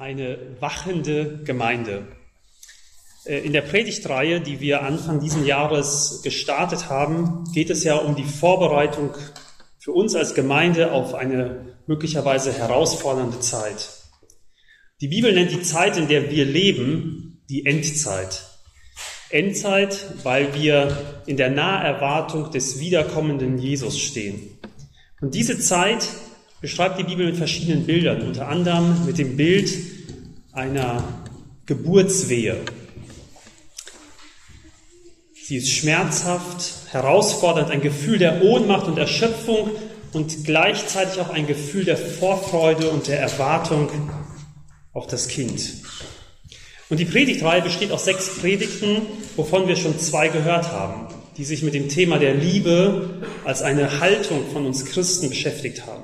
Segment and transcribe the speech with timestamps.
[0.00, 2.06] eine wachende Gemeinde.
[3.26, 8.16] Äh, in der Predigtreihe, die wir Anfang dieses Jahres gestartet haben, geht es ja um
[8.16, 9.10] die Vorbereitung
[9.78, 13.90] für uns als Gemeinde auf eine möglicherweise herausfordernde Zeit.
[15.02, 18.42] Die Bibel nennt die Zeit, in der wir leben, die Endzeit.
[19.28, 24.58] Endzeit, weil wir in der Naherwartung des wiederkommenden Jesus stehen.
[25.20, 26.08] Und diese Zeit
[26.60, 29.70] beschreibt die Bibel mit verschiedenen Bildern, unter anderem mit dem Bild
[30.52, 31.04] einer
[31.66, 32.56] Geburtswehe.
[35.46, 39.70] Sie ist schmerzhaft, herausfordernd, ein Gefühl der Ohnmacht und Erschöpfung
[40.12, 43.88] und gleichzeitig auch ein Gefühl der Vorfreude und der Erwartung
[44.92, 45.60] auf das Kind.
[46.88, 49.02] Und die Predigtreihe besteht aus sechs Predigten,
[49.36, 54.00] wovon wir schon zwei gehört haben, die sich mit dem Thema der Liebe als eine
[54.00, 55.99] Haltung von uns Christen beschäftigt haben.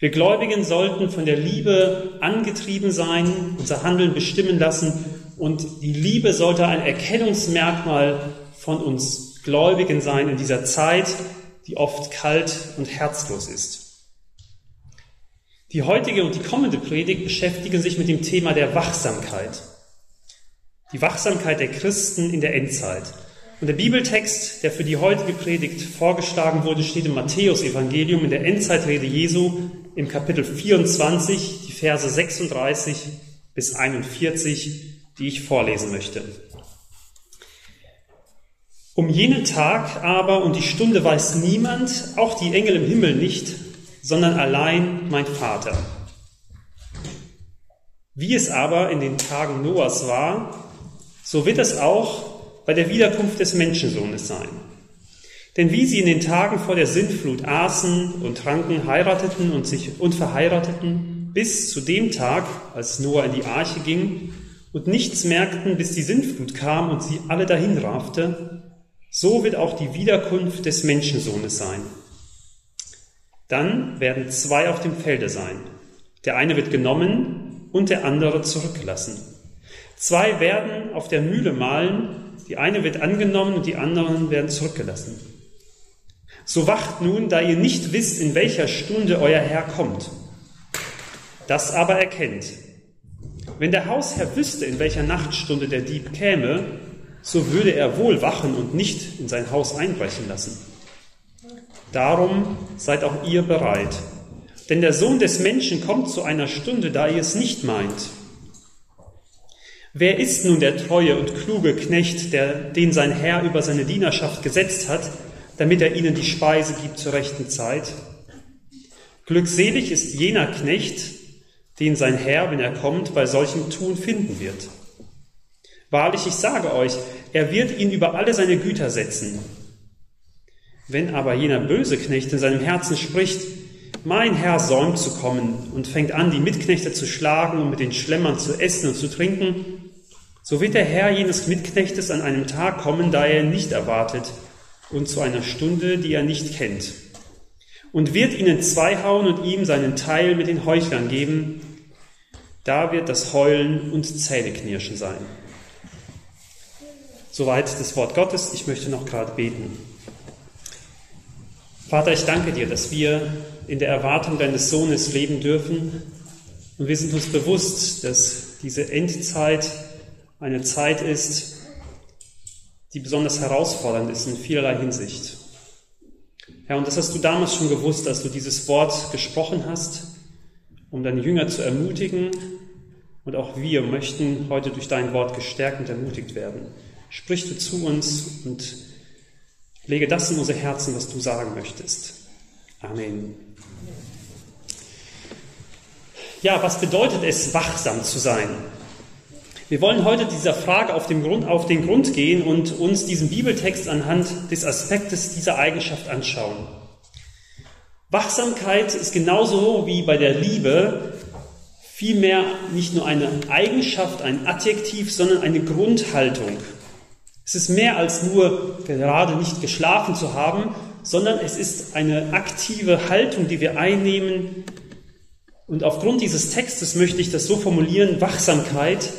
[0.00, 5.04] Wir Gläubigen sollten von der Liebe angetrieben sein, unser Handeln bestimmen lassen
[5.36, 11.14] und die Liebe sollte ein Erkennungsmerkmal von uns Gläubigen sein in dieser Zeit,
[11.66, 14.06] die oft kalt und herzlos ist.
[15.72, 19.62] Die heutige und die kommende Predigt beschäftigen sich mit dem Thema der Wachsamkeit.
[20.94, 23.04] Die Wachsamkeit der Christen in der Endzeit.
[23.60, 28.46] Und der Bibeltext, der für die heutige Predigt vorgeschlagen wurde, steht im Matthäus-Evangelium in der
[28.46, 32.96] Endzeitrede Jesu im Kapitel 24, die Verse 36
[33.54, 36.22] bis 41, die ich vorlesen möchte.
[38.94, 43.54] Um jenen Tag aber und die Stunde weiß niemand, auch die Engel im Himmel nicht,
[44.02, 45.76] sondern allein mein Vater.
[48.14, 50.68] Wie es aber in den Tagen Noahs war,
[51.22, 54.48] so wird es auch bei der Wiederkunft des Menschensohnes sein.
[55.56, 60.00] Denn wie sie in den Tagen vor der Sintflut aßen und tranken, heirateten und sich
[60.00, 64.32] und verheirateten, bis zu dem Tag, als Noah in die Arche ging,
[64.72, 68.62] und nichts merkten, bis die Sintflut kam und sie alle dahin raffte,
[69.10, 71.80] so wird auch die Wiederkunft des Menschensohnes sein.
[73.48, 75.56] Dann werden zwei auf dem Felde sein.
[76.24, 79.20] Der eine wird genommen und der andere zurückgelassen.
[79.96, 85.18] Zwei werden auf der Mühle mahlen, die eine wird angenommen und die anderen werden zurückgelassen.
[86.44, 90.10] So wacht nun, da ihr nicht wisst, in welcher Stunde euer Herr kommt.
[91.46, 92.46] Das aber erkennt.
[93.58, 96.78] Wenn der Hausherr wüsste, in welcher Nachtstunde der Dieb käme,
[97.22, 100.58] so würde er wohl wachen und nicht in sein Haus einbrechen lassen.
[101.92, 103.94] Darum seid auch ihr bereit.
[104.68, 108.10] Denn der Sohn des Menschen kommt zu einer Stunde, da ihr es nicht meint.
[109.92, 114.44] Wer ist nun der treue und kluge Knecht, der, den sein Herr über seine Dienerschaft
[114.44, 115.10] gesetzt hat,
[115.60, 117.92] damit er ihnen die Speise gibt zur rechten Zeit.
[119.26, 121.02] Glückselig ist jener Knecht,
[121.78, 124.70] den sein Herr, wenn er kommt, bei solchem Tun finden wird.
[125.90, 126.94] Wahrlich, ich sage euch,
[127.34, 129.38] er wird ihn über alle seine Güter setzen.
[130.88, 133.42] Wenn aber jener böse Knecht in seinem Herzen spricht,
[134.02, 137.92] mein Herr säumt zu kommen und fängt an, die Mitknechte zu schlagen und mit den
[137.92, 139.90] Schlemmern zu essen und zu trinken,
[140.42, 144.24] so wird der Herr jenes Mitknechtes an einem Tag kommen, da er ihn nicht erwartet,
[144.92, 146.92] und zu einer Stunde, die er nicht kennt.
[147.92, 151.60] Und wird ihnen zweihauen und ihm seinen Teil mit den Heuchlern geben.
[152.64, 155.18] Da wird das Heulen und Zähneknirschen sein.
[157.32, 158.52] Soweit das Wort Gottes.
[158.54, 159.76] Ich möchte noch gerade beten.
[161.88, 163.32] Vater, ich danke dir, dass wir
[163.66, 166.02] in der Erwartung deines Sohnes leben dürfen.
[166.78, 169.70] Und wir sind uns bewusst, dass diese Endzeit
[170.38, 171.59] eine Zeit ist,
[172.92, 175.36] die besonders herausfordernd ist in vielerlei Hinsicht.
[176.66, 180.04] Herr, und das hast du damals schon gewusst, als du dieses Wort gesprochen hast,
[180.90, 182.30] um deine Jünger zu ermutigen.
[183.24, 186.66] Und auch wir möchten heute durch dein Wort gestärkt und ermutigt werden.
[187.10, 188.76] Sprich du zu uns und
[189.86, 192.14] lege das in unser Herzen, was du sagen möchtest.
[192.80, 193.34] Amen.
[196.42, 198.48] Ja, was bedeutet es, wachsam zu sein?
[199.70, 203.28] Wir wollen heute dieser Frage auf den, Grund, auf den Grund gehen und uns diesen
[203.28, 206.66] Bibeltext anhand des Aspektes dieser Eigenschaft anschauen.
[208.08, 211.12] Wachsamkeit ist genauso wie bei der Liebe
[211.84, 216.56] vielmehr nicht nur eine Eigenschaft, ein Adjektiv, sondern eine Grundhaltung.
[217.46, 220.74] Es ist mehr als nur gerade nicht geschlafen zu haben,
[221.04, 224.64] sondern es ist eine aktive Haltung, die wir einnehmen.
[225.68, 229.10] Und aufgrund dieses Textes möchte ich das so formulieren, Wachsamkeit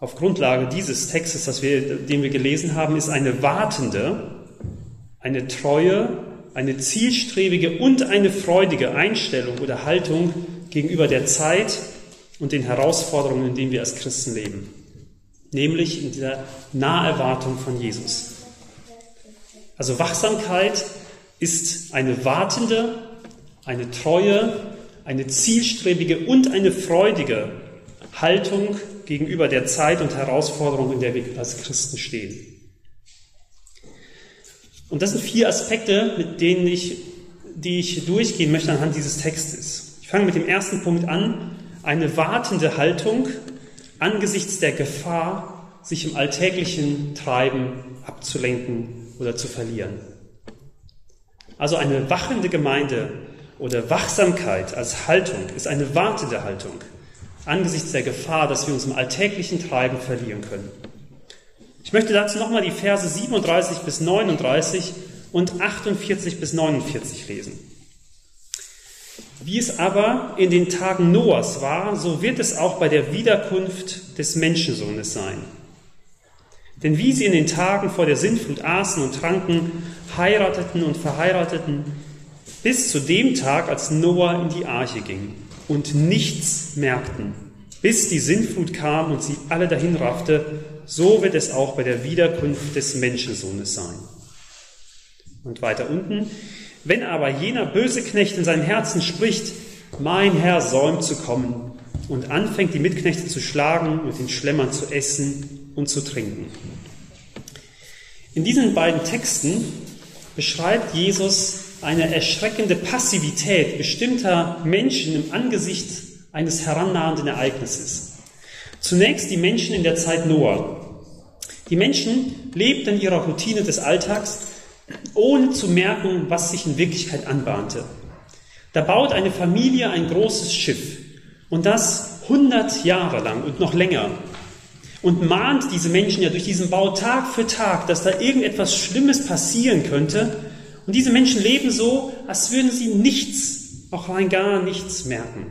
[0.00, 4.46] auf Grundlage dieses Textes, das wir, den wir gelesen haben, ist eine wartende,
[5.20, 6.08] eine treue,
[6.54, 10.32] eine zielstrebige und eine freudige Einstellung oder Haltung
[10.70, 11.78] gegenüber der Zeit,
[12.38, 14.72] und den Herausforderungen, in denen wir als Christen leben.
[15.52, 18.32] Nämlich in dieser Naherwartung von Jesus.
[19.76, 20.84] Also Wachsamkeit
[21.38, 22.98] ist eine wartende,
[23.64, 24.60] eine treue,
[25.04, 27.50] eine zielstrebige und eine freudige
[28.14, 28.76] Haltung
[29.08, 32.36] gegenüber der Zeit und Herausforderung, in der wir als Christen stehen.
[34.90, 36.98] Und das sind vier Aspekte, mit denen ich,
[37.54, 39.98] die ich durchgehen möchte anhand dieses Textes.
[40.02, 43.28] Ich fange mit dem ersten Punkt an, eine wartende Haltung
[43.98, 50.00] angesichts der Gefahr, sich im alltäglichen Treiben abzulenken oder zu verlieren.
[51.56, 53.10] Also eine wachende Gemeinde
[53.58, 56.74] oder Wachsamkeit als Haltung ist eine wartende Haltung
[57.48, 60.68] angesichts der Gefahr, dass wir uns im alltäglichen Treiben verlieren können.
[61.82, 64.92] Ich möchte dazu nochmal die Verse 37 bis 39
[65.32, 67.58] und 48 bis 49 lesen.
[69.40, 74.18] Wie es aber in den Tagen Noahs war, so wird es auch bei der Wiederkunft
[74.18, 75.38] des Menschensohnes sein.
[76.82, 79.84] Denn wie sie in den Tagen vor der Sintflut aßen und tranken,
[80.16, 81.84] heirateten und verheirateten,
[82.62, 87.34] bis zu dem Tag, als Noah in die Arche ging und nichts merkten,
[87.82, 92.02] bis die Sintflut kam und sie alle dahin raffte, so wird es auch bei der
[92.02, 93.98] Wiederkunft des Menschensohnes sein.
[95.44, 96.30] Und weiter unten,
[96.84, 99.52] wenn aber jener böse Knecht in seinem Herzen spricht,
[99.98, 101.72] mein Herr säumt zu kommen
[102.08, 106.46] und anfängt die Mitknechte zu schlagen und den Schlemmern zu essen und zu trinken.
[108.34, 109.64] In diesen beiden Texten
[110.36, 115.88] beschreibt Jesus eine erschreckende Passivität bestimmter Menschen im Angesicht
[116.32, 118.14] eines herannahenden Ereignisses.
[118.80, 120.76] Zunächst die Menschen in der Zeit Noah.
[121.70, 124.48] Die Menschen lebten in ihrer Routine des Alltags,
[125.14, 127.84] ohne zu merken, was sich in Wirklichkeit anbahnte.
[128.72, 130.98] Da baut eine Familie ein großes Schiff
[131.48, 134.10] und das 100 Jahre lang und noch länger
[135.02, 139.26] und mahnt diese Menschen ja durch diesen Bau Tag für Tag, dass da irgendetwas Schlimmes
[139.26, 140.36] passieren könnte.
[140.88, 145.48] Und diese Menschen leben so, als würden sie nichts, auch rein gar nichts merken.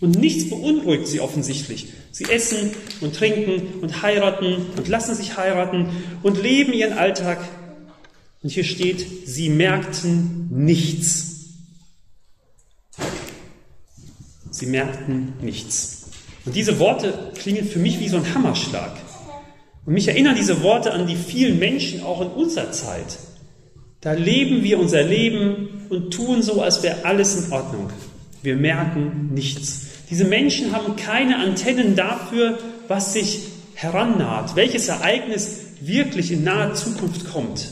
[0.00, 1.92] Und nichts beunruhigt sie offensichtlich.
[2.10, 5.90] Sie essen und trinken und heiraten und lassen sich heiraten
[6.24, 7.38] und leben ihren Alltag.
[8.42, 11.50] Und hier steht, sie merkten nichts.
[14.50, 16.06] Sie merkten nichts.
[16.44, 18.96] Und diese Worte klingen für mich wie so ein Hammerschlag.
[19.86, 23.16] Und mich erinnern diese Worte an die vielen Menschen auch in unserer Zeit.
[24.02, 27.88] Da leben wir unser Leben und tun so, als wäre alles in Ordnung.
[28.42, 29.86] Wir merken nichts.
[30.10, 32.58] Diese Menschen haben keine Antennen dafür,
[32.88, 33.44] was sich
[33.74, 37.70] herannaht, welches Ereignis wirklich in naher Zukunft kommt.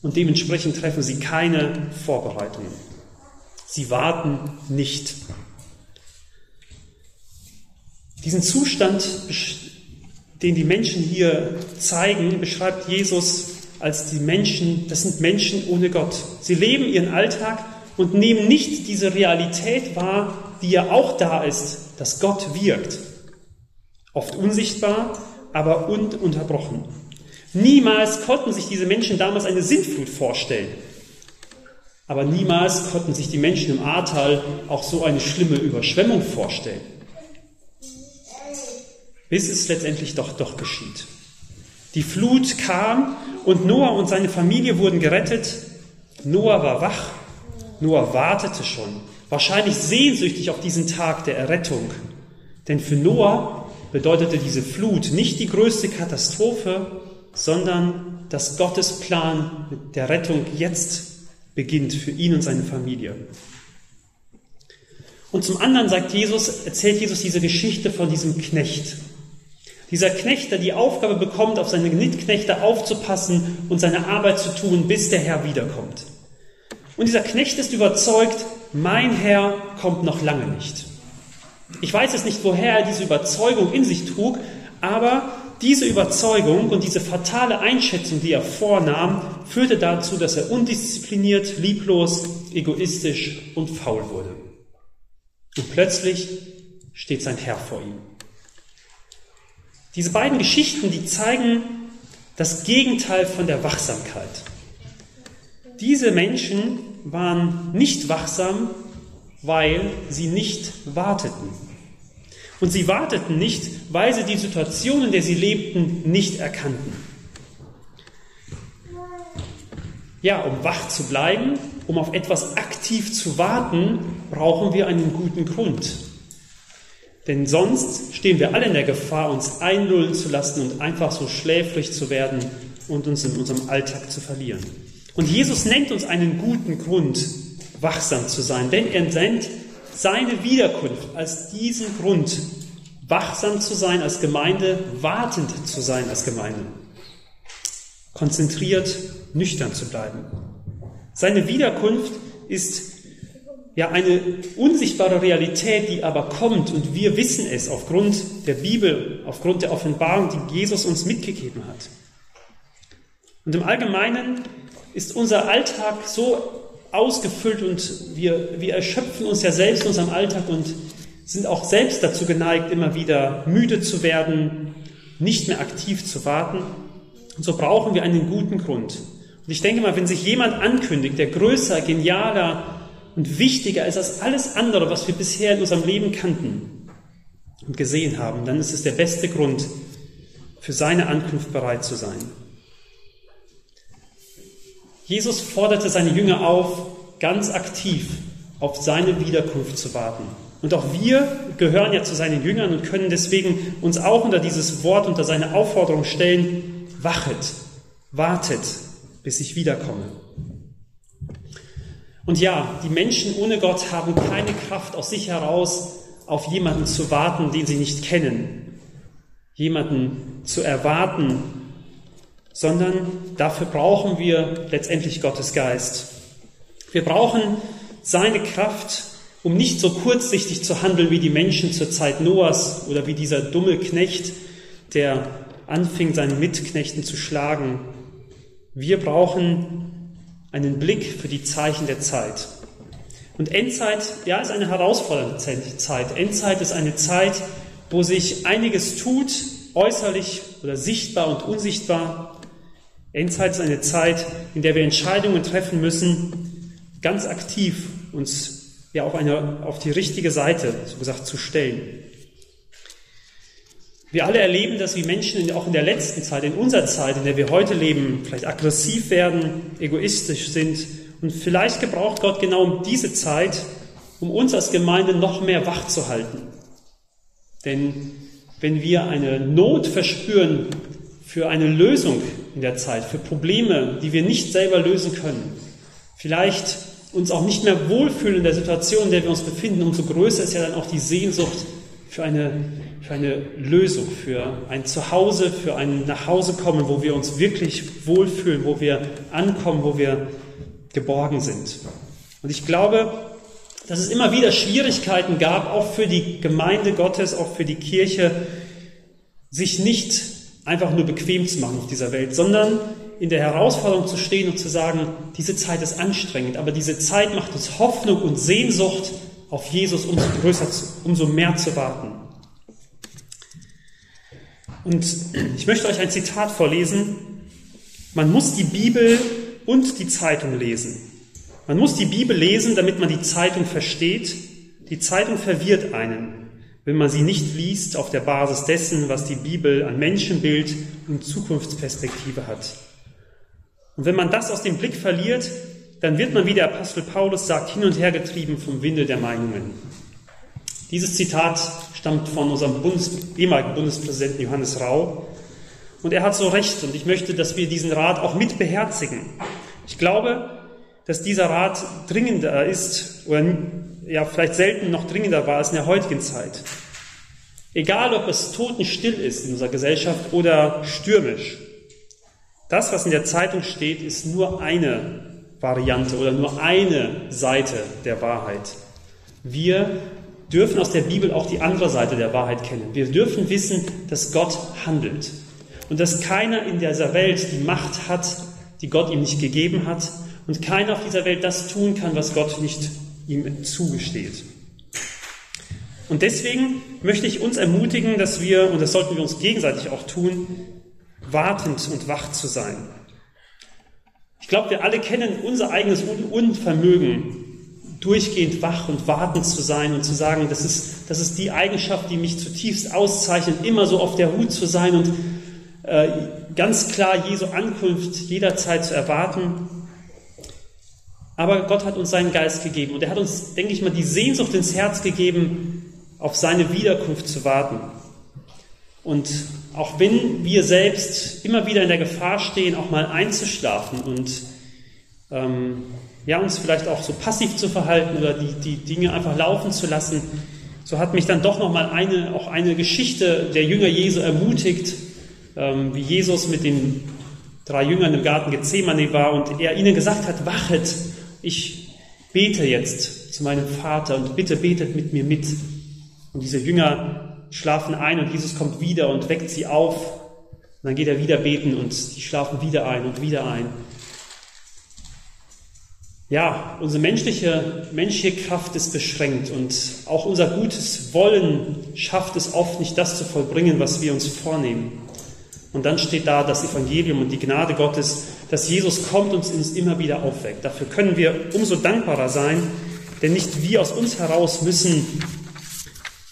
[0.00, 2.72] Und dementsprechend treffen sie keine Vorbereitungen.
[3.66, 4.38] Sie warten
[4.70, 5.14] nicht.
[8.24, 9.06] Diesen Zustand,
[10.40, 16.14] den die Menschen hier zeigen, beschreibt Jesus als die Menschen, das sind Menschen ohne Gott.
[16.40, 17.64] Sie leben ihren Alltag
[17.96, 22.98] und nehmen nicht diese Realität wahr, die ja auch da ist, dass Gott wirkt.
[24.12, 25.18] Oft unsichtbar,
[25.52, 26.84] aber ununterbrochen.
[27.52, 30.68] Niemals konnten sich diese Menschen damals eine Sintflut vorstellen.
[32.06, 36.80] Aber niemals konnten sich die Menschen im Ahrtal auch so eine schlimme Überschwemmung vorstellen
[39.28, 41.06] bis es letztendlich doch, doch geschieht.
[41.96, 45.54] Die Flut kam und Noah und seine Familie wurden gerettet.
[46.24, 47.10] Noah war wach,
[47.80, 49.00] Noah wartete schon,
[49.30, 51.90] wahrscheinlich sehnsüchtig auf diesen Tag der Errettung.
[52.68, 57.00] Denn für Noah bedeutete diese Flut nicht die größte Katastrophe,
[57.32, 63.14] sondern dass Gottes Plan mit der Rettung jetzt beginnt für ihn und seine Familie.
[65.32, 68.96] Und zum anderen sagt Jesus, erzählt Jesus diese Geschichte von diesem Knecht,
[69.90, 74.88] dieser Knecht, der die Aufgabe bekommt, auf seine Mitknechte aufzupassen und seine Arbeit zu tun,
[74.88, 76.04] bis der Herr wiederkommt.
[76.96, 80.86] Und dieser Knecht ist überzeugt, mein Herr kommt noch lange nicht.
[81.80, 84.38] Ich weiß jetzt nicht, woher er diese Überzeugung in sich trug,
[84.80, 91.58] aber diese Überzeugung und diese fatale Einschätzung, die er vornahm, führte dazu, dass er undiszipliniert,
[91.58, 94.34] lieblos, egoistisch und faul wurde.
[95.56, 96.28] Und plötzlich
[96.92, 98.15] steht sein Herr vor ihm.
[99.96, 101.62] Diese beiden Geschichten, die zeigen
[102.36, 104.44] das Gegenteil von der Wachsamkeit.
[105.80, 108.70] Diese Menschen waren nicht wachsam,
[109.40, 111.48] weil sie nicht warteten.
[112.60, 116.92] Und sie warteten nicht, weil sie die Situation, in der sie lebten, nicht erkannten.
[120.20, 124.00] Ja, um wach zu bleiben, um auf etwas aktiv zu warten,
[124.30, 126.05] brauchen wir einen guten Grund.
[127.26, 131.26] Denn sonst stehen wir alle in der Gefahr, uns einlullen zu lassen und einfach so
[131.26, 132.38] schläfrig zu werden
[132.88, 134.60] und uns in unserem Alltag zu verlieren.
[135.14, 137.26] Und Jesus nennt uns einen guten Grund,
[137.80, 139.48] wachsam zu sein, denn er nennt
[139.94, 142.38] seine Wiederkunft als diesen Grund,
[143.08, 146.60] wachsam zu sein als Gemeinde, wartend zu sein als Gemeinde,
[148.12, 148.94] konzentriert,
[149.32, 150.24] nüchtern zu bleiben.
[151.14, 152.12] Seine Wiederkunft
[152.48, 152.95] ist
[153.76, 154.20] ja eine
[154.56, 158.16] unsichtbare Realität, die aber kommt und wir wissen es aufgrund
[158.46, 161.90] der Bibel, aufgrund der Offenbarung, die Jesus uns mitgegeben hat.
[163.44, 164.40] Und im Allgemeinen
[164.94, 166.42] ist unser Alltag so
[166.90, 170.74] ausgefüllt und wir, wir erschöpfen uns ja selbst in unserem Alltag und
[171.26, 174.74] sind auch selbst dazu geneigt, immer wieder müde zu werden,
[175.18, 176.62] nicht mehr aktiv zu warten.
[177.36, 178.96] Und so brauchen wir einen guten Grund.
[179.46, 182.75] Und ich denke mal, wenn sich jemand ankündigt, der größer, genialer
[183.16, 186.88] und wichtiger ist als alles andere, was wir bisher in unserem Leben kannten
[187.66, 189.66] und gesehen haben, dann ist es der beste Grund,
[190.60, 192.18] für seine Ankunft bereit zu sein.
[195.06, 198.08] Jesus forderte seine Jünger auf, ganz aktiv
[198.58, 200.24] auf seine Wiederkunft zu warten.
[200.62, 204.82] Und auch wir gehören ja zu seinen Jüngern und können deswegen uns auch unter dieses
[204.82, 207.54] Wort, unter seine Aufforderung stellen, wachet,
[208.10, 208.62] wartet,
[209.22, 210.25] bis ich wiederkomme.
[212.26, 217.10] Und ja, die Menschen ohne Gott haben keine Kraft aus sich heraus, auf jemanden zu
[217.12, 218.80] warten, den sie nicht kennen,
[219.54, 221.38] jemanden zu erwarten,
[222.52, 223.06] sondern
[223.36, 226.14] dafür brauchen wir letztendlich Gottes Geist.
[226.90, 227.58] Wir brauchen
[228.02, 229.04] seine Kraft,
[229.44, 233.40] um nicht so kurzsichtig zu handeln wie die Menschen zur Zeit Noahs oder wie dieser
[233.40, 234.32] dumme Knecht,
[234.94, 235.28] der
[235.68, 237.80] anfing, seinen Mitknechten zu schlagen.
[238.74, 239.95] Wir brauchen
[240.56, 242.48] einen Blick für die Zeichen der Zeit.
[243.36, 246.16] Und Endzeit, ja, ist eine herausfordernde Zeit.
[246.16, 247.42] Endzeit ist eine Zeit,
[247.90, 249.30] wo sich einiges tut,
[249.74, 252.40] äußerlich oder sichtbar und unsichtbar.
[253.12, 256.72] Endzeit ist eine Zeit, in der wir Entscheidungen treffen müssen,
[257.02, 262.02] ganz aktiv uns ja auf, eine, auf die richtige Seite, so gesagt, zu stellen.
[264.10, 267.24] Wir alle erleben das, wie Menschen auch in der letzten Zeit, in unserer Zeit, in
[267.24, 270.78] der wir heute leben, vielleicht aggressiv werden, egoistisch sind.
[271.20, 273.62] Und vielleicht gebraucht Gott genau diese Zeit,
[274.20, 276.42] um uns als Gemeinde noch mehr wach zu halten.
[277.64, 278.12] Denn
[278.60, 280.66] wenn wir eine Not verspüren
[281.24, 282.22] für eine Lösung
[282.54, 285.52] in der Zeit, für Probleme, die wir nicht selber lösen können,
[286.16, 286.78] vielleicht
[287.12, 290.44] uns auch nicht mehr wohlfühlen in der Situation, in der wir uns befinden, umso größer
[290.44, 291.66] ist ja dann auch die Sehnsucht
[292.08, 292.52] für eine,
[293.06, 298.80] für eine Lösung, für ein Zuhause, für ein Nachhausekommen, wo wir uns wirklich wohlfühlen, wo
[298.80, 300.26] wir ankommen, wo wir
[300.92, 301.78] geborgen sind.
[302.42, 303.12] Und ich glaube,
[303.86, 308.32] dass es immer wieder Schwierigkeiten gab, auch für die Gemeinde Gottes, auch für die Kirche,
[309.50, 310.22] sich nicht
[310.64, 312.80] einfach nur bequem zu machen auf dieser Welt, sondern
[313.20, 315.06] in der Herausforderung zu stehen und zu sagen,
[315.38, 319.12] diese Zeit ist anstrengend, aber diese Zeit macht uns Hoffnung und Sehnsucht,
[319.48, 320.66] auf Jesus umso größer,
[321.04, 322.25] umso mehr zu warten.
[324.86, 325.04] Und
[325.56, 327.16] ich möchte euch ein Zitat vorlesen.
[328.14, 329.18] Man muss die Bibel
[329.66, 331.10] und die Zeitung lesen.
[331.66, 334.32] Man muss die Bibel lesen, damit man die Zeitung versteht.
[334.88, 336.46] Die Zeitung verwirrt einen,
[336.84, 340.72] wenn man sie nicht liest auf der Basis dessen, was die Bibel an Menschenbild
[341.08, 342.76] und Zukunftsperspektive hat.
[343.96, 345.50] Und wenn man das aus dem Blick verliert,
[346.00, 349.16] dann wird man, wie der Apostel Paulus sagt, hin und her getrieben vom Winde der
[349.16, 349.72] Meinungen.
[350.92, 351.58] Dieses Zitat
[352.06, 355.26] stammt von unserem Bundes, ehemaligen Bundespräsidenten Johannes Rau.
[356.04, 359.22] Und er hat so recht und ich möchte, dass wir diesen Rat auch mit beherzigen.
[359.88, 360.50] Ich glaube,
[361.06, 363.44] dass dieser Rat dringender ist oder
[364.06, 366.62] ja, vielleicht selten noch dringender war als in der heutigen Zeit.
[367.74, 371.58] Egal, ob es totenstill ist in unserer Gesellschaft oder stürmisch.
[372.68, 378.22] Das, was in der Zeitung steht, ist nur eine Variante oder nur eine Seite der
[378.22, 378.76] Wahrheit.
[379.42, 380.02] Wir
[380.52, 382.94] dürfen aus der Bibel auch die andere Seite der Wahrheit kennen.
[382.94, 385.30] Wir dürfen wissen, dass Gott handelt
[385.88, 388.44] und dass keiner in dieser Welt die Macht hat,
[388.80, 390.10] die Gott ihm nicht gegeben hat
[390.46, 392.90] und keiner auf dieser Welt das tun kann, was Gott nicht
[393.26, 394.44] ihm zugesteht.
[396.08, 400.04] Und deswegen möchte ich uns ermutigen, dass wir, und das sollten wir uns gegenseitig auch
[400.04, 400.46] tun,
[401.28, 402.76] wartend und wach zu sein.
[404.40, 407.45] Ich glaube, wir alle kennen unser eigenes Unvermögen,
[408.00, 412.10] durchgehend wach und wartend zu sein und zu sagen, das ist, das ist die Eigenschaft,
[412.10, 415.12] die mich zutiefst auszeichnet, immer so auf der Hut zu sein und
[415.82, 416.08] äh,
[416.54, 419.68] ganz klar Jesu Ankunft jederzeit zu erwarten.
[421.36, 424.02] Aber Gott hat uns seinen Geist gegeben und er hat uns, denke ich mal, die
[424.02, 427.78] Sehnsucht ins Herz gegeben, auf seine Wiederkunft zu warten.
[429.04, 429.28] Und
[429.74, 434.42] auch wenn wir selbst immer wieder in der Gefahr stehen, auch mal einzuschlafen und
[435.30, 435.84] ähm,
[436.26, 439.86] ja, uns vielleicht auch so passiv zu verhalten oder die, die Dinge einfach laufen zu
[439.86, 440.22] lassen,
[440.84, 444.94] so hat mich dann doch nochmal eine, auch eine Geschichte der Jünger Jesu ermutigt,
[445.56, 447.02] ähm, wie Jesus mit den
[447.64, 450.94] drei Jüngern im Garten Gethsemane war und er ihnen gesagt hat, wachet,
[451.42, 451.88] ich
[452.32, 455.46] bete jetzt zu meinem Vater und bitte betet mit mir mit.
[456.32, 459.96] Und diese Jünger schlafen ein und Jesus kommt wieder und weckt sie auf.
[460.82, 463.66] Und dann geht er wieder beten und sie schlafen wieder ein und wieder ein.
[466.28, 469.72] Ja, unsere menschliche, menschliche Kraft ist beschränkt und
[470.06, 475.02] auch unser gutes Wollen schafft es oft nicht, das zu vollbringen, was wir uns vornehmen.
[475.72, 479.70] Und dann steht da das Evangelium und die Gnade Gottes, dass Jesus kommt und uns
[479.72, 480.64] immer wieder aufweckt.
[480.64, 482.60] Dafür können wir umso dankbarer sein,
[483.22, 485.06] denn nicht wir aus uns heraus müssen,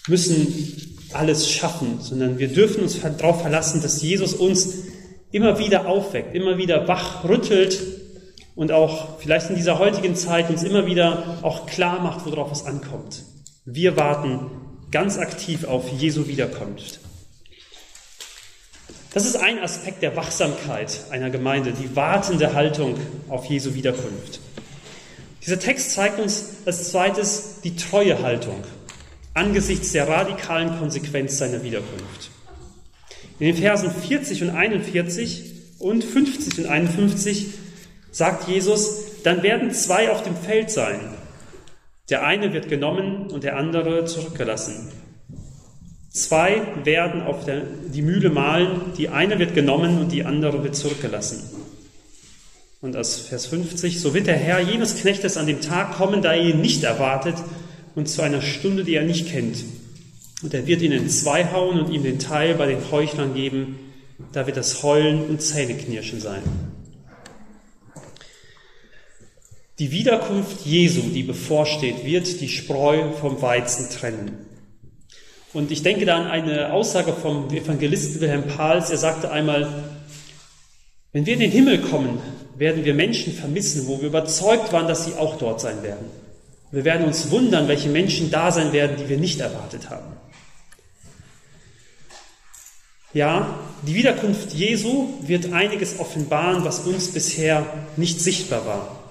[0.09, 4.73] müssen alles schaffen, sondern wir dürfen uns darauf verlassen, dass Jesus uns
[5.31, 8.04] immer wieder aufweckt, immer wieder wach rüttelt
[8.55, 12.65] und auch vielleicht in dieser heutigen Zeit uns immer wieder auch klar macht, worauf es
[12.65, 13.23] ankommt.
[13.65, 14.51] Wir warten
[14.91, 16.99] ganz aktiv auf Jesu Wiederkunft.
[19.13, 22.95] Das ist ein Aspekt der Wachsamkeit einer Gemeinde, die wartende Haltung
[23.29, 24.39] auf Jesu Wiederkunft.
[25.45, 28.63] Dieser Text zeigt uns als zweites die treue Haltung
[29.33, 32.31] angesichts der radikalen Konsequenz seiner Wiederkunft.
[33.37, 35.43] In den Versen 40 und 41
[35.79, 37.47] und 50 und 51
[38.15, 41.01] sagt Jesus, dann werden zwei auf dem Feld sein.
[42.09, 44.89] Der eine wird genommen und der andere zurückgelassen.
[46.11, 50.77] Zwei werden auf der, die Mühle mahlen, die eine wird genommen und die andere wird
[50.77, 51.43] zurückgelassen.
[52.79, 56.31] Und aus Vers 50, so wird der Herr jenes Knechtes an dem Tag kommen, da
[56.31, 57.35] er ihn nicht erwartet,
[57.95, 59.57] und zu einer Stunde, die er nicht kennt.
[60.41, 63.77] Und er wird ihn in zwei hauen und ihm den Teil bei den Heuchlern geben,
[64.31, 66.43] da wird das Heulen und Zähneknirschen sein.
[69.77, 74.45] Die Wiederkunft Jesu, die bevorsteht, wird die Spreu vom Weizen trennen.
[75.51, 78.89] Und ich denke da an eine Aussage vom Evangelisten Wilhelm Pahls.
[78.89, 79.83] Er sagte einmal,
[81.11, 82.19] wenn wir in den Himmel kommen,
[82.55, 86.05] werden wir Menschen vermissen, wo wir überzeugt waren, dass sie auch dort sein werden.
[86.71, 90.13] Wir werden uns wundern, welche Menschen da sein werden, die wir nicht erwartet haben.
[93.13, 97.65] Ja, die Wiederkunft Jesu wird einiges offenbaren, was uns bisher
[97.97, 99.04] nicht sichtbar war.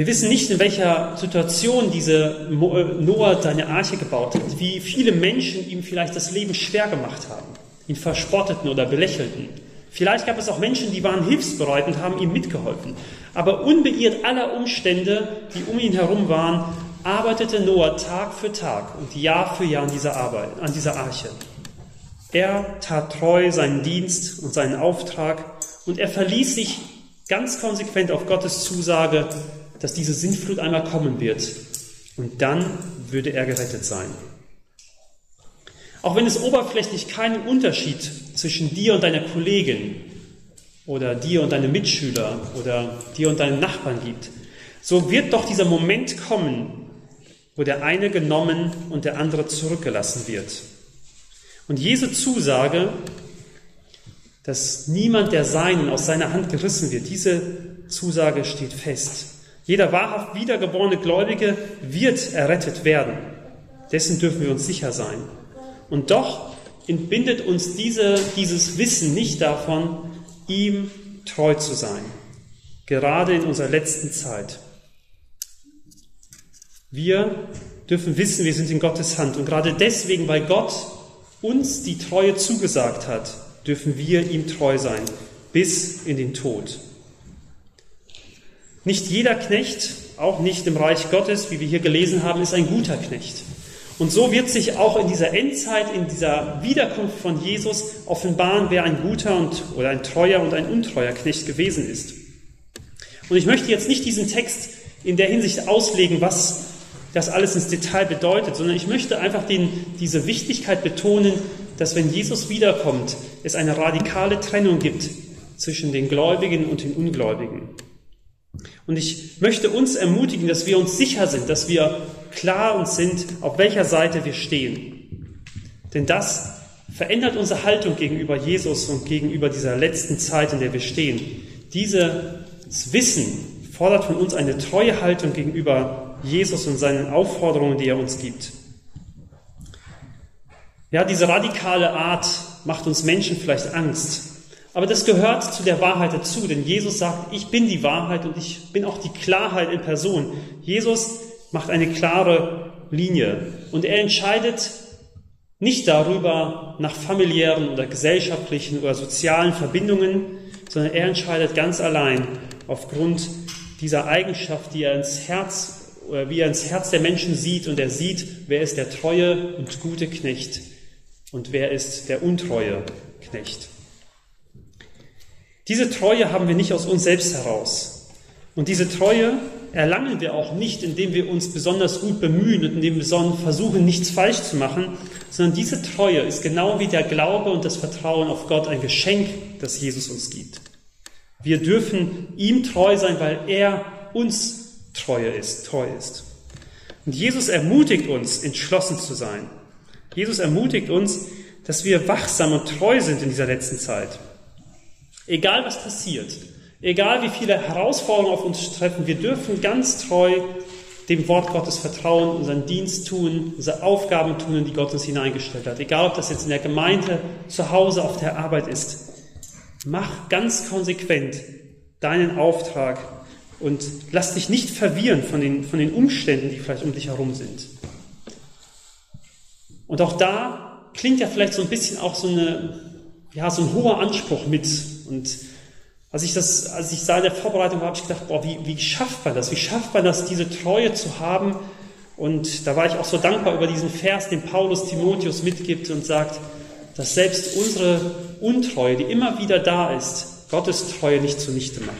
[0.00, 5.12] Wir wissen nicht, in welcher Situation diese äh, Noah seine Arche gebaut hat, wie viele
[5.12, 7.46] Menschen ihm vielleicht das Leben schwer gemacht haben,
[7.86, 9.50] ihn verspotteten oder belächelten.
[9.90, 12.94] Vielleicht gab es auch Menschen, die waren hilfsbereit und haben ihm mitgeholfen.
[13.34, 16.64] Aber unbeirrt aller Umstände, die um ihn herum waren,
[17.04, 21.28] arbeitete Noah Tag für Tag und Jahr für Jahr an dieser Arbeit, an dieser Arche.
[22.32, 25.44] Er tat treu seinen Dienst und seinen Auftrag
[25.84, 26.78] und er verließ sich
[27.28, 29.28] ganz konsequent auf Gottes Zusage,
[29.80, 31.48] dass diese Sintflut einmal kommen wird.
[32.16, 32.64] Und dann
[33.10, 34.10] würde er gerettet sein.
[36.02, 37.98] Auch wenn es oberflächlich keinen Unterschied
[38.34, 39.96] zwischen dir und deiner Kollegin
[40.86, 44.30] oder dir und deinem Mitschüler oder dir und deinen Nachbarn gibt,
[44.82, 46.90] so wird doch dieser Moment kommen,
[47.54, 50.62] wo der eine genommen und der andere zurückgelassen wird.
[51.68, 52.88] Und Jesu Zusage,
[54.42, 59.29] dass niemand der Seinen aus seiner Hand gerissen wird, diese Zusage steht fest.
[59.70, 63.16] Jeder wahrhaft wiedergeborene Gläubige wird errettet werden.
[63.92, 65.22] Dessen dürfen wir uns sicher sein.
[65.88, 66.56] Und doch
[66.88, 70.10] entbindet uns diese, dieses Wissen nicht davon,
[70.48, 70.90] ihm
[71.24, 72.02] treu zu sein,
[72.86, 74.58] gerade in unserer letzten Zeit.
[76.90, 77.48] Wir
[77.88, 80.74] dürfen wissen, wir sind in Gottes Hand und gerade deswegen, weil Gott
[81.42, 83.36] uns die Treue zugesagt hat,
[83.68, 85.02] dürfen wir ihm treu sein,
[85.52, 86.80] bis in den Tod.
[88.84, 92.66] Nicht jeder Knecht, auch nicht im Reich Gottes, wie wir hier gelesen haben, ist ein
[92.66, 93.42] guter Knecht.
[93.98, 98.84] Und so wird sich auch in dieser Endzeit, in dieser Wiederkunft von Jesus offenbaren, wer
[98.84, 102.14] ein guter und, oder ein treuer und ein untreuer Knecht gewesen ist.
[103.28, 104.70] Und ich möchte jetzt nicht diesen Text
[105.04, 106.64] in der Hinsicht auslegen, was
[107.12, 109.68] das alles ins Detail bedeutet, sondern ich möchte einfach den,
[110.00, 111.34] diese Wichtigkeit betonen,
[111.76, 115.10] dass wenn Jesus wiederkommt, es eine radikale Trennung gibt
[115.58, 117.68] zwischen den Gläubigen und den Ungläubigen.
[118.90, 123.24] Und ich möchte uns ermutigen, dass wir uns sicher sind, dass wir klar uns sind,
[123.40, 125.44] auf welcher Seite wir stehen.
[125.94, 126.54] Denn das
[126.92, 131.20] verändert unsere Haltung gegenüber Jesus und gegenüber dieser letzten Zeit, in der wir stehen.
[131.72, 137.96] Dieses Wissen fordert von uns eine treue Haltung gegenüber Jesus und seinen Aufforderungen, die er
[137.96, 138.50] uns gibt.
[140.90, 142.26] Ja, diese radikale Art
[142.64, 144.39] macht uns Menschen vielleicht Angst.
[144.72, 148.36] Aber das gehört zu der Wahrheit dazu, denn Jesus sagt, ich bin die Wahrheit und
[148.36, 150.32] ich bin auch die Klarheit in Person.
[150.62, 154.70] Jesus macht eine klare Linie und er entscheidet
[155.58, 162.26] nicht darüber nach familiären oder gesellschaftlichen oder sozialen Verbindungen, sondern er entscheidet ganz allein
[162.66, 163.28] aufgrund
[163.80, 167.78] dieser Eigenschaft, die er ins Herz oder wie er ins Herz der Menschen sieht und
[167.78, 170.60] er sieht, wer ist der treue und gute Knecht
[171.32, 172.82] und wer ist der untreue
[173.20, 173.68] Knecht.
[175.70, 178.08] Diese Treue haben wir nicht aus uns selbst heraus.
[178.56, 179.34] Und diese Treue
[179.70, 184.10] erlangen wir auch nicht, indem wir uns besonders gut bemühen und indem wir versuchen, nichts
[184.10, 184.98] falsch zu machen,
[185.30, 189.28] sondern diese Treue ist genau wie der Glaube und das Vertrauen auf Gott ein Geschenk,
[189.60, 190.60] das Jesus uns gibt.
[191.40, 196.24] Wir dürfen ihm treu sein, weil er uns treu ist, treu ist.
[197.06, 199.48] Und Jesus ermutigt uns, entschlossen zu sein.
[200.16, 201.26] Jesus ermutigt uns,
[201.64, 204.18] dass wir wachsam und treu sind in dieser letzten Zeit.
[205.30, 206.32] Egal was passiert,
[206.82, 210.32] egal wie viele Herausforderungen auf uns treffen, wir dürfen ganz treu
[211.08, 215.78] dem Wort Gottes vertrauen, unseren Dienst tun, unsere Aufgaben tun, die Gott uns hineingestellt hat.
[215.78, 219.12] Egal, ob das jetzt in der Gemeinde, zu Hause, auf der Arbeit ist.
[219.86, 221.36] Mach ganz konsequent
[222.00, 222.98] deinen Auftrag
[223.60, 227.34] und lass dich nicht verwirren von den, von den Umständen, die vielleicht um dich herum
[227.34, 227.66] sind.
[229.86, 232.80] Und auch da klingt ja vielleicht so ein bisschen auch so, eine,
[233.32, 234.66] ja, so ein hoher Anspruch mit.
[235.10, 235.38] Und
[236.12, 238.78] als ich das, als ich sah in der Vorbereitung, habe ich gedacht, boah, wie, wie
[238.78, 239.50] schafft man das?
[239.50, 241.56] Wie schafft man das, diese Treue zu haben?
[242.16, 246.04] Und da war ich auch so dankbar über diesen Vers, den Paulus Timotheus mitgibt und
[246.04, 246.38] sagt,
[246.96, 248.00] dass selbst unsere
[248.40, 251.96] Untreue, die immer wieder da ist, Gottes Treue nicht zunichte macht.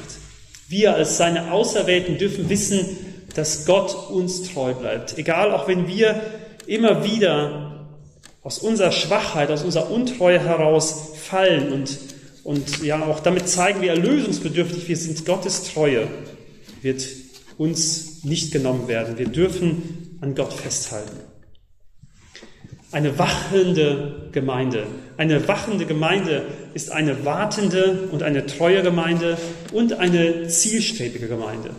[0.69, 2.97] Wir als seine Auserwählten dürfen wissen,
[3.35, 5.17] dass Gott uns treu bleibt.
[5.19, 6.21] Egal, auch wenn wir
[6.67, 7.87] immer wieder
[8.43, 11.97] aus unserer Schwachheit, aus unserer Untreue heraus fallen und,
[12.45, 15.25] und ja auch damit zeigen, wie erlösungsbedürftig wir sind.
[15.27, 16.09] Gottes Treue
[16.83, 17.07] wird
[17.59, 19.19] uns nicht genommen werden.
[19.19, 21.17] Wir dürfen an Gott festhalten.
[22.93, 24.87] Eine wachende Gemeinde.
[25.17, 29.39] Eine wachende Gemeinde ist eine wartende und eine treue Gemeinde
[29.73, 31.71] und eine zielstrebige Gemeinde.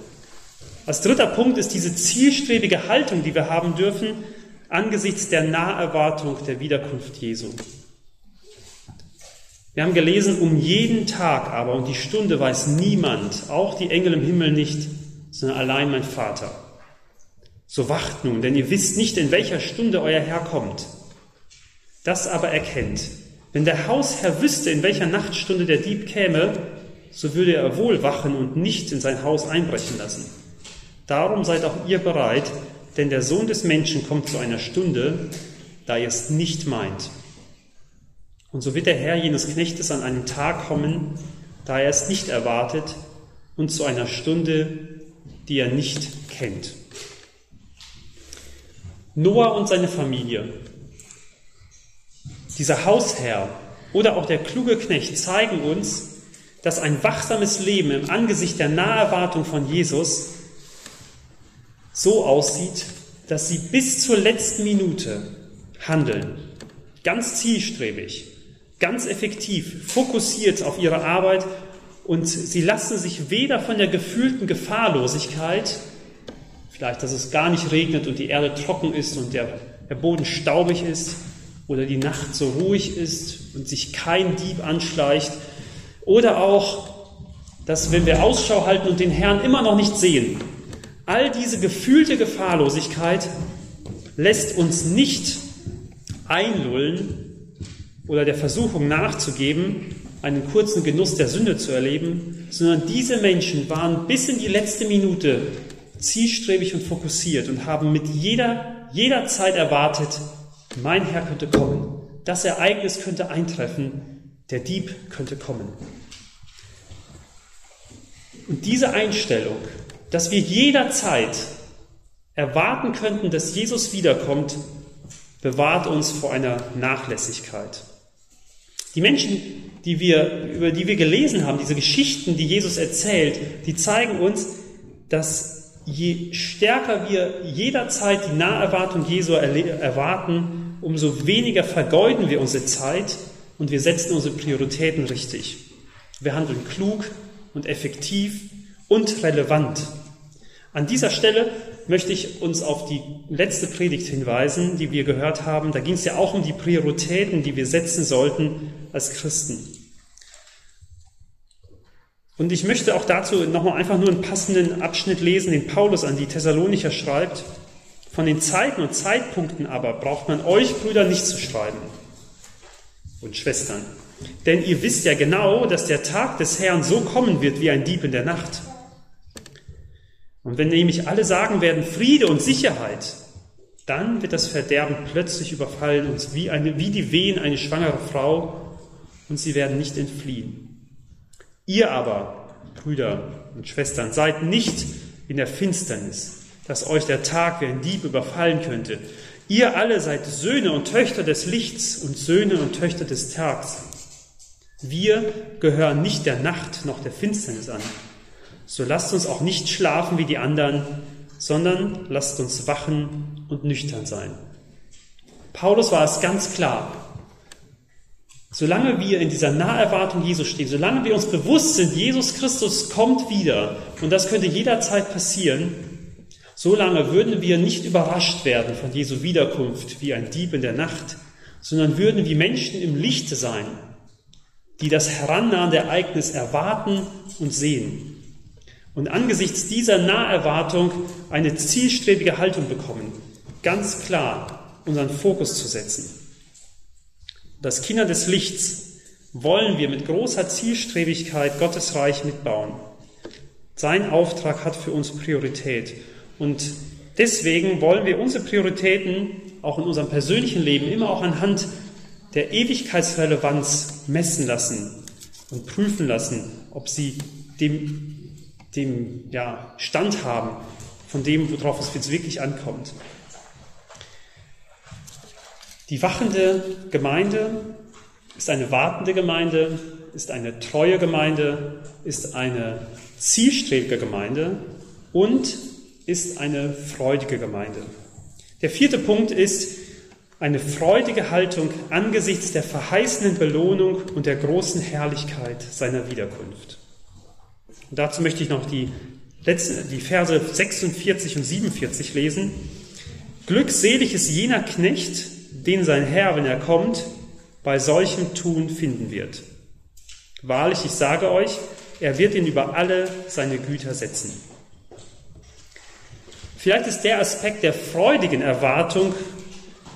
[0.86, 4.24] Als dritter Punkt ist diese zielstrebige Haltung, die wir haben dürfen,
[4.70, 7.50] angesichts der Naherwartung der Wiederkunft Jesu.
[9.74, 14.14] Wir haben gelesen, um jeden Tag aber und die Stunde weiß niemand, auch die Engel
[14.14, 14.90] im Himmel nicht,
[15.32, 16.52] sondern allein mein Vater.
[17.68, 20.88] So wacht nun, denn ihr wisst nicht, in welcher Stunde euer Herr kommt.
[22.04, 23.02] Das aber erkennt,
[23.54, 26.52] wenn der Hausherr wüsste, in welcher Nachtstunde der Dieb käme,
[27.12, 30.26] so würde er wohl wachen und nicht in sein Haus einbrechen lassen.
[31.08, 32.52] Darum seid auch ihr bereit,
[32.98, 35.30] denn der Sohn des Menschen kommt zu einer Stunde,
[35.86, 37.10] da ihr es nicht meint.
[38.52, 41.18] Und so wird der Herr jenes Knechtes an einen Tag kommen,
[41.66, 42.96] da er es nicht erwartet,
[43.56, 44.90] und zu einer Stunde,
[45.48, 46.74] die er nicht kennt.
[49.16, 50.54] Noah und seine Familie.
[52.58, 53.50] Dieser Hausherr
[53.94, 56.10] oder auch der kluge Knecht zeigen uns,
[56.64, 60.30] dass ein wachsames Leben im Angesicht der Naherwartung von Jesus
[61.94, 62.86] so aussieht,
[63.28, 65.36] dass sie bis zur letzten Minute
[65.80, 66.40] handeln,
[67.04, 68.31] ganz zielstrebig,
[68.82, 71.46] ganz effektiv, fokussiert auf ihre Arbeit
[72.04, 75.80] und sie lassen sich weder von der gefühlten Gefahrlosigkeit,
[76.70, 79.48] vielleicht dass es gar nicht regnet und die Erde trocken ist und der,
[79.90, 81.16] der Boden staubig ist,
[81.72, 85.32] oder die Nacht so ruhig ist und sich kein Dieb anschleicht.
[86.02, 86.90] Oder auch,
[87.66, 90.42] dass wenn wir Ausschau halten und den Herrn immer noch nicht sehen,
[91.06, 93.30] all diese gefühlte Gefahrlosigkeit
[94.18, 95.38] lässt uns nicht
[96.28, 97.21] einlullen
[98.08, 104.08] oder der Versuchung nachzugeben, einen kurzen Genuss der Sünde zu erleben, sondern diese Menschen waren
[104.08, 105.42] bis in die letzte Minute
[105.98, 110.20] zielstrebig und fokussiert und haben mit jeder, jeder Zeit erwartet,
[110.82, 112.02] mein Herr könnte kommen.
[112.26, 114.38] Das Ereignis könnte eintreffen.
[114.50, 115.70] Der Dieb könnte kommen.
[118.48, 119.56] Und diese Einstellung,
[120.10, 121.38] dass wir jederzeit
[122.36, 124.58] erwarten könnten, dass Jesus wiederkommt,
[125.42, 127.84] bewahrt uns vor einer Nachlässigkeit.
[128.96, 129.42] Die Menschen,
[129.86, 134.48] die wir, über die wir gelesen haben, diese Geschichten, die Jesus erzählt, die zeigen uns,
[135.10, 143.18] dass je stärker wir jederzeit die Naherwartung Jesu erwarten, umso weniger vergeuden wir unsere Zeit
[143.58, 145.58] und wir setzen unsere Prioritäten richtig.
[146.20, 147.06] Wir handeln klug
[147.54, 148.50] und effektiv
[148.88, 149.88] und relevant.
[150.74, 151.52] An dieser Stelle
[151.88, 155.72] möchte ich uns auf die letzte Predigt hinweisen, die wir gehört haben.
[155.72, 159.60] Da ging es ja auch um die Prioritäten, die wir setzen sollten als Christen.
[162.38, 166.18] Und ich möchte auch dazu nochmal einfach nur einen passenden Abschnitt lesen, den Paulus an
[166.18, 167.44] die Thessalonicher schreibt.
[168.12, 171.78] Von den Zeiten und Zeitpunkten aber braucht man euch, Brüder, nicht zu schreiben
[173.22, 173.86] und Schwestern.
[174.46, 177.84] Denn ihr wisst ja genau, dass der Tag des Herrn so kommen wird wie ein
[177.84, 178.62] Dieb in der Nacht.
[180.44, 183.16] Und wenn nämlich alle sagen werden Friede und Sicherheit,
[183.86, 188.78] dann wird das Verderben plötzlich überfallen uns wie, eine, wie die Wehen eine schwangere Frau
[189.30, 190.90] und sie werden nicht entfliehen.
[191.66, 194.86] Ihr aber, Brüder und Schwestern, seid nicht
[195.28, 199.00] in der Finsternis, dass euch der Tag wie ein Dieb überfallen könnte.
[199.48, 203.84] Ihr alle seid Söhne und Töchter des Lichts und Söhne und Töchter des Tags.
[204.82, 207.82] Wir gehören nicht der Nacht noch der Finsternis an.
[208.74, 210.86] So lasst uns auch nicht schlafen wie die anderen,
[211.38, 214.32] sondern lasst uns wachen und nüchtern sein.
[215.52, 216.90] Paulus war es ganz klar.
[218.50, 223.30] Solange wir in dieser Naherwartung Jesus stehen, solange wir uns bewusst sind, Jesus Christus kommt
[223.30, 225.76] wieder, und das könnte jederzeit passieren,
[226.56, 231.18] solange würden wir nicht überrascht werden von Jesu Wiederkunft wie ein Dieb in der Nacht,
[231.60, 233.66] sondern würden wie Menschen im Lichte sein,
[234.80, 237.06] die das herannahende Ereignis erwarten
[237.38, 238.11] und sehen
[238.94, 240.92] und angesichts dieser Naherwartung
[241.30, 243.14] eine zielstrebige Haltung bekommen,
[243.64, 246.10] ganz klar unseren Fokus zu setzen.
[247.62, 248.88] Das Kinder des Lichts
[249.34, 252.74] wollen wir mit großer Zielstrebigkeit Gottes Reich mitbauen.
[253.76, 255.94] Sein Auftrag hat für uns Priorität.
[256.38, 256.64] Und
[257.18, 259.30] deswegen wollen wir unsere Prioritäten
[259.62, 261.68] auch in unserem persönlichen Leben immer auch anhand
[262.34, 265.04] der Ewigkeitsrelevanz messen lassen
[265.50, 267.18] und prüfen lassen, ob sie
[267.60, 268.11] dem
[268.76, 270.58] dem ja, Stand haben,
[271.08, 272.94] von dem, worauf es jetzt wirklich ankommt.
[275.90, 277.50] Die wachende Gemeinde
[278.38, 279.78] ist eine wartende Gemeinde,
[280.14, 284.58] ist eine treue Gemeinde, ist eine zielstrebige Gemeinde
[285.12, 285.58] und
[286.06, 287.82] ist eine freudige Gemeinde.
[288.62, 289.78] Der vierte Punkt ist
[290.40, 296.81] eine freudige Haltung angesichts der verheißenen Belohnung und der großen Herrlichkeit seiner Wiederkunft.
[297.90, 298.90] Und dazu möchte ich noch die,
[299.44, 302.52] letzten, die Verse 46 und 47 lesen.
[303.48, 307.04] Glückselig ist jener Knecht, den sein Herr, wenn er kommt,
[307.64, 309.44] bei solchem Tun finden wird.
[310.42, 311.52] Wahrlich, ich sage euch,
[312.00, 314.34] er wird ihn über alle seine Güter setzen.
[316.58, 319.14] Vielleicht ist der Aspekt der freudigen Erwartung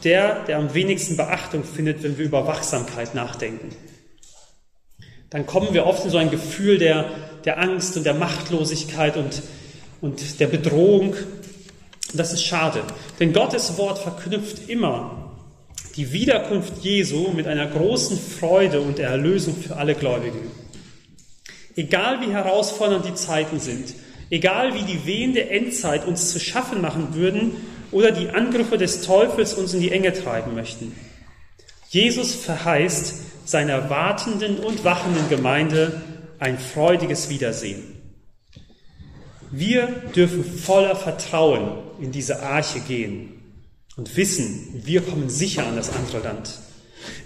[0.04, 3.76] der, der am wenigsten Beachtung findet, wenn wir über Wachsamkeit nachdenken.
[5.32, 7.06] Dann kommen wir oft in so ein Gefühl der,
[7.46, 9.42] der Angst und der Machtlosigkeit und,
[10.02, 11.16] und der Bedrohung.
[12.14, 12.84] Das ist schade,
[13.20, 15.34] denn Gottes Wort verknüpft immer
[15.96, 20.52] die Wiederkunft Jesu mit einer großen Freude und Erlösung für alle Gläubigen.
[21.76, 23.94] Egal wie herausfordernd die Zeiten sind,
[24.30, 27.52] egal wie die Wehen der Endzeit uns zu schaffen machen würden
[27.92, 30.94] oder die Angriffe des Teufels uns in die Enge treiben möchten.
[31.90, 36.02] Jesus verheißt seiner wartenden und wachenden Gemeinde
[36.40, 37.84] ein freudiges Wiedersehen.
[39.52, 43.42] Wir dürfen voller Vertrauen in diese Arche gehen
[43.96, 46.60] und wissen, wir kommen sicher an das andere Land.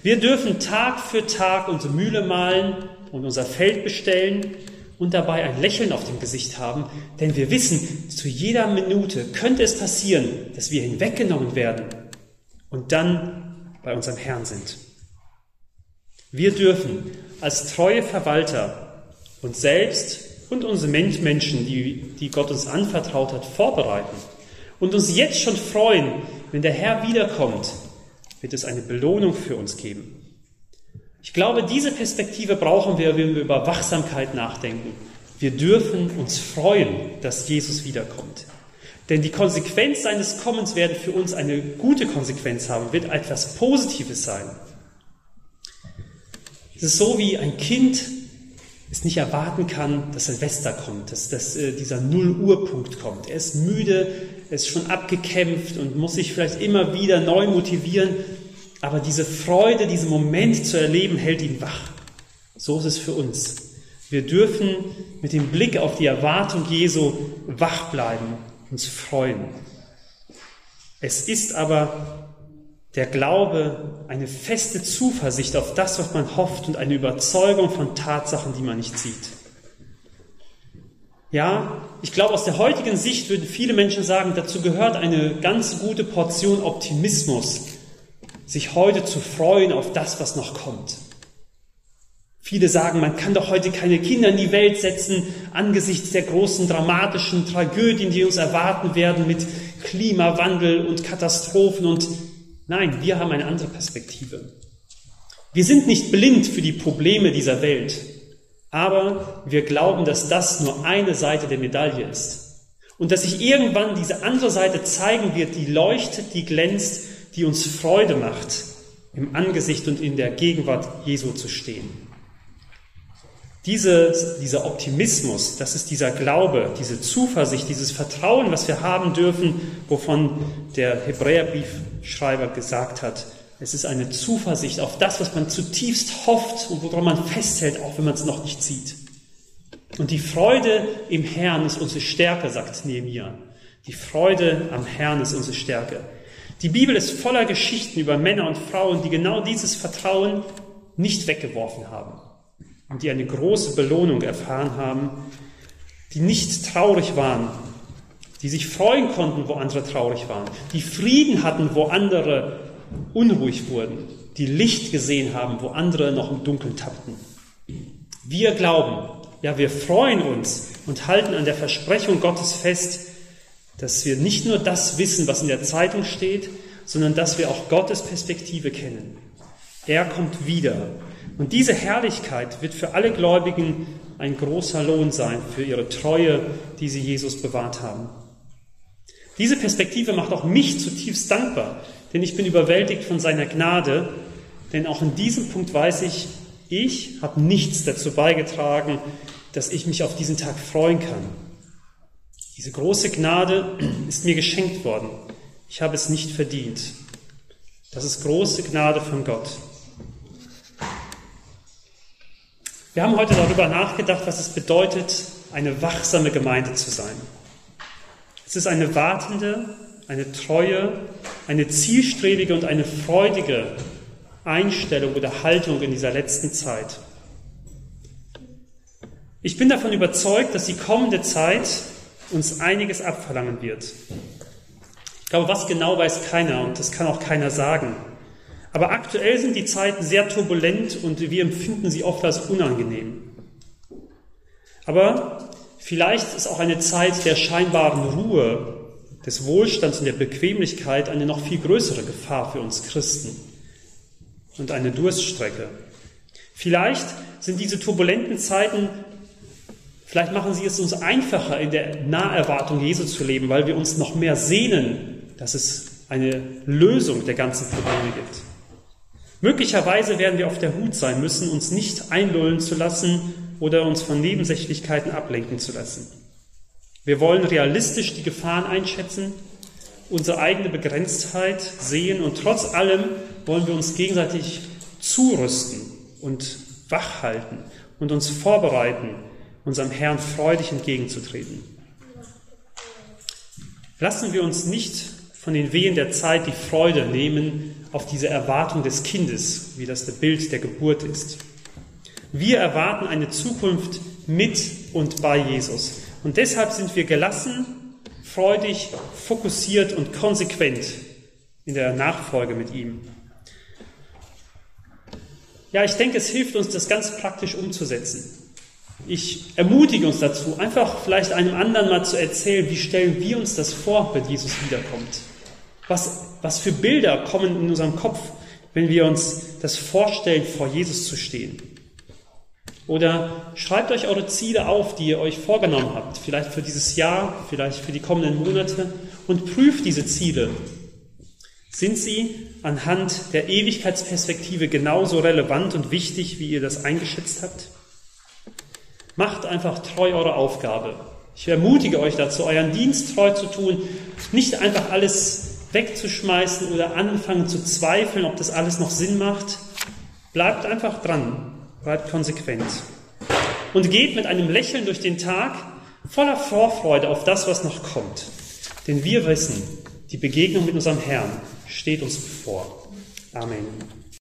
[0.04, 4.56] Wir dürfen Tag für Tag unsere Mühle malen und unser Feld bestellen
[5.00, 6.86] und dabei ein Lächeln auf dem Gesicht haben,
[7.20, 11.86] denn wir wissen, zu jeder Minute könnte es passieren, dass wir hinweggenommen werden
[12.70, 14.78] und dann bei unserem Herrn sind.
[16.32, 18.89] Wir dürfen als treue Verwalter
[19.42, 24.16] uns selbst und unsere Menschen, die, die Gott uns anvertraut hat, vorbereiten
[24.80, 27.72] und uns jetzt schon freuen, wenn der Herr wiederkommt,
[28.42, 30.16] wird es eine Belohnung für uns geben.
[31.22, 34.94] Ich glaube, diese Perspektive brauchen wir, wenn wir über Wachsamkeit nachdenken.
[35.38, 38.46] Wir dürfen uns freuen, dass Jesus wiederkommt.
[39.10, 44.24] Denn die Konsequenz seines Kommens werden für uns eine gute Konsequenz haben, wird etwas Positives
[44.24, 44.50] sein.
[46.76, 48.02] Es ist so wie ein Kind,
[48.92, 53.30] es nicht erwarten kann, dass Silvester kommt, dass, dass äh, dieser Null-Uhr-Punkt kommt.
[53.30, 54.08] Er ist müde,
[54.50, 58.10] er ist schon abgekämpft und muss sich vielleicht immer wieder neu motivieren,
[58.82, 61.92] aber diese Freude, diesen Moment zu erleben, hält ihn wach.
[62.56, 63.56] So ist es für uns.
[64.10, 64.76] Wir dürfen
[65.22, 67.14] mit dem Blick auf die Erwartung Jesu
[67.46, 68.38] wach bleiben,
[68.72, 69.46] uns freuen.
[71.00, 72.29] Es ist aber
[73.00, 78.52] der Glaube eine feste Zuversicht auf das, was man hofft und eine Überzeugung von Tatsachen,
[78.58, 79.30] die man nicht sieht.
[81.32, 85.80] Ja, ich glaube, aus der heutigen Sicht würden viele Menschen sagen, dazu gehört eine ganz
[85.80, 87.68] gute Portion Optimismus,
[88.46, 90.98] sich heute zu freuen auf das, was noch kommt.
[92.42, 96.68] Viele sagen, man kann doch heute keine Kinder in die Welt setzen angesichts der großen
[96.68, 99.48] dramatischen Tragödien, die uns erwarten werden mit
[99.86, 101.86] Klimawandel und Katastrophen.
[101.86, 102.06] Und
[102.70, 104.54] nein, wir haben eine andere Perspektive.
[105.52, 108.00] Wir sind nicht blind für die Probleme dieser Welt,
[108.72, 112.68] aber wir glauben, dass das nur eine Seite der Medaille ist.
[112.98, 117.66] Und dass sich irgendwann diese andere Seite zeigen wird, die leuchtet, die glänzt, die uns
[117.66, 118.64] Freude macht,
[119.14, 122.09] im Angesicht und in der Gegenwart Jesu zu stehen.
[123.66, 129.60] Diese, dieser Optimismus, das ist dieser Glaube, diese Zuversicht, dieses Vertrauen, was wir haben dürfen,
[129.90, 130.40] wovon
[130.78, 133.26] der Hebräerbriefschreiber gesagt hat.
[133.60, 137.98] Es ist eine Zuversicht auf das, was man zutiefst hofft und woran man festhält, auch
[137.98, 138.96] wenn man es noch nicht sieht.
[139.98, 143.34] Und die Freude im Herrn ist unsere Stärke, sagt Nehemiah.
[143.88, 146.00] Die Freude am Herrn ist unsere Stärke.
[146.62, 150.44] Die Bibel ist voller Geschichten über Männer und Frauen, die genau dieses Vertrauen
[150.96, 152.22] nicht weggeworfen haben
[152.90, 155.10] und die eine große Belohnung erfahren haben,
[156.14, 157.50] die nicht traurig waren,
[158.42, 162.60] die sich freuen konnten, wo andere traurig waren, die Frieden hatten, wo andere
[163.14, 167.16] unruhig wurden, die Licht gesehen haben, wo andere noch im Dunkeln tappten.
[168.24, 169.10] Wir glauben,
[169.42, 173.08] ja, wir freuen uns und halten an der Versprechung Gottes fest,
[173.78, 176.50] dass wir nicht nur das wissen, was in der Zeitung steht,
[176.86, 179.18] sondern dass wir auch Gottes Perspektive kennen.
[179.90, 180.92] Er kommt wieder
[181.40, 183.88] und diese Herrlichkeit wird für alle Gläubigen
[184.20, 186.42] ein großer Lohn sein für ihre Treue,
[186.80, 188.08] die sie Jesus bewahrt haben.
[189.40, 191.82] Diese Perspektive macht auch mich zutiefst dankbar,
[192.14, 194.10] denn ich bin überwältigt von seiner Gnade,
[194.74, 196.28] denn auch in diesem Punkt weiß ich,
[196.68, 199.00] ich habe nichts dazu beigetragen,
[199.54, 201.26] dass ich mich auf diesen Tag freuen kann.
[202.58, 205.10] Diese große Gnade ist mir geschenkt worden.
[205.68, 206.80] Ich habe es nicht verdient.
[207.92, 209.50] Das ist große Gnade von Gott.
[213.00, 217.16] Wir haben heute darüber nachgedacht, was es bedeutet, eine wachsame Gemeinde zu sein.
[218.46, 219.70] Es ist eine wartende,
[220.10, 221.00] eine treue,
[221.48, 223.78] eine zielstrebige und eine freudige
[224.44, 227.00] Einstellung oder Haltung in dieser letzten Zeit.
[229.44, 231.70] Ich bin davon überzeugt, dass die kommende Zeit
[232.32, 233.94] uns einiges abverlangen wird.
[235.24, 237.96] Ich glaube, was genau weiß keiner und das kann auch keiner sagen.
[238.72, 243.24] Aber aktuell sind die Zeiten sehr turbulent und wir empfinden sie oft als unangenehm.
[244.86, 248.80] Aber vielleicht ist auch eine Zeit der scheinbaren Ruhe,
[249.26, 253.36] des Wohlstands und der Bequemlichkeit eine noch viel größere Gefahr für uns Christen
[254.58, 255.68] und eine Durststrecke.
[256.54, 257.06] Vielleicht
[257.40, 258.90] sind diese turbulenten Zeiten,
[260.06, 263.98] vielleicht machen sie es uns einfacher, in der Naherwartung Jesu zu leben, weil wir uns
[263.98, 268.49] noch mehr sehnen, dass es eine Lösung der ganzen Probleme gibt.
[269.42, 274.02] Möglicherweise werden wir auf der Hut sein müssen, uns nicht einlullen zu lassen oder uns
[274.02, 276.08] von Nebensächlichkeiten ablenken zu lassen.
[277.06, 279.34] Wir wollen realistisch die Gefahren einschätzen,
[280.10, 283.06] unsere eigene Begrenztheit sehen und trotz allem
[283.46, 284.62] wollen wir uns gegenseitig
[285.00, 285.82] zurüsten
[286.20, 286.58] und
[286.90, 287.60] wachhalten
[288.00, 289.16] und uns vorbereiten,
[289.64, 291.64] unserem Herrn freudig entgegenzutreten.
[294.00, 295.02] Lassen wir uns nicht
[295.34, 300.06] von den Wehen der Zeit die Freude nehmen auf diese Erwartung des Kindes, wie das
[300.06, 301.40] das Bild der Geburt ist.
[302.32, 304.60] Wir erwarten eine Zukunft mit
[304.94, 306.02] und bei Jesus.
[306.24, 307.66] Und deshalb sind wir gelassen,
[308.24, 310.86] freudig, fokussiert und konsequent
[311.66, 313.02] in der Nachfolge mit ihm.
[315.72, 318.32] Ja, ich denke, es hilft uns, das ganz praktisch umzusetzen.
[319.08, 323.56] Ich ermutige uns dazu, einfach vielleicht einem anderen mal zu erzählen, wie stellen wir uns
[323.56, 325.22] das vor, wenn Jesus wiederkommt.
[325.90, 328.20] Was, was für Bilder kommen in unserem Kopf,
[328.74, 331.62] wenn wir uns das vorstellen, vor Jesus zu stehen?
[332.88, 337.46] Oder schreibt euch eure Ziele auf, die ihr euch vorgenommen habt, vielleicht für dieses Jahr,
[337.50, 338.94] vielleicht für die kommenden Monate,
[339.28, 340.50] und prüft diese Ziele.
[341.72, 347.68] Sind sie anhand der Ewigkeitsperspektive genauso relevant und wichtig, wie ihr das eingeschätzt habt?
[349.16, 350.96] Macht einfach treu eure Aufgabe.
[351.36, 353.88] Ich ermutige euch dazu, euren Dienst treu zu tun,
[354.32, 355.39] nicht einfach alles
[355.72, 359.60] wegzuschmeißen oder anfangen zu zweifeln, ob das alles noch Sinn macht.
[360.34, 361.54] Bleibt einfach dran,
[361.84, 362.66] bleibt konsequent.
[363.74, 365.56] Und geht mit einem Lächeln durch den Tag
[366.10, 368.26] voller Vorfreude auf das, was noch kommt.
[368.88, 369.62] Denn wir wissen,
[370.12, 371.30] die Begegnung mit unserem Herrn
[371.68, 372.88] steht uns bevor.
[373.34, 373.99] Amen.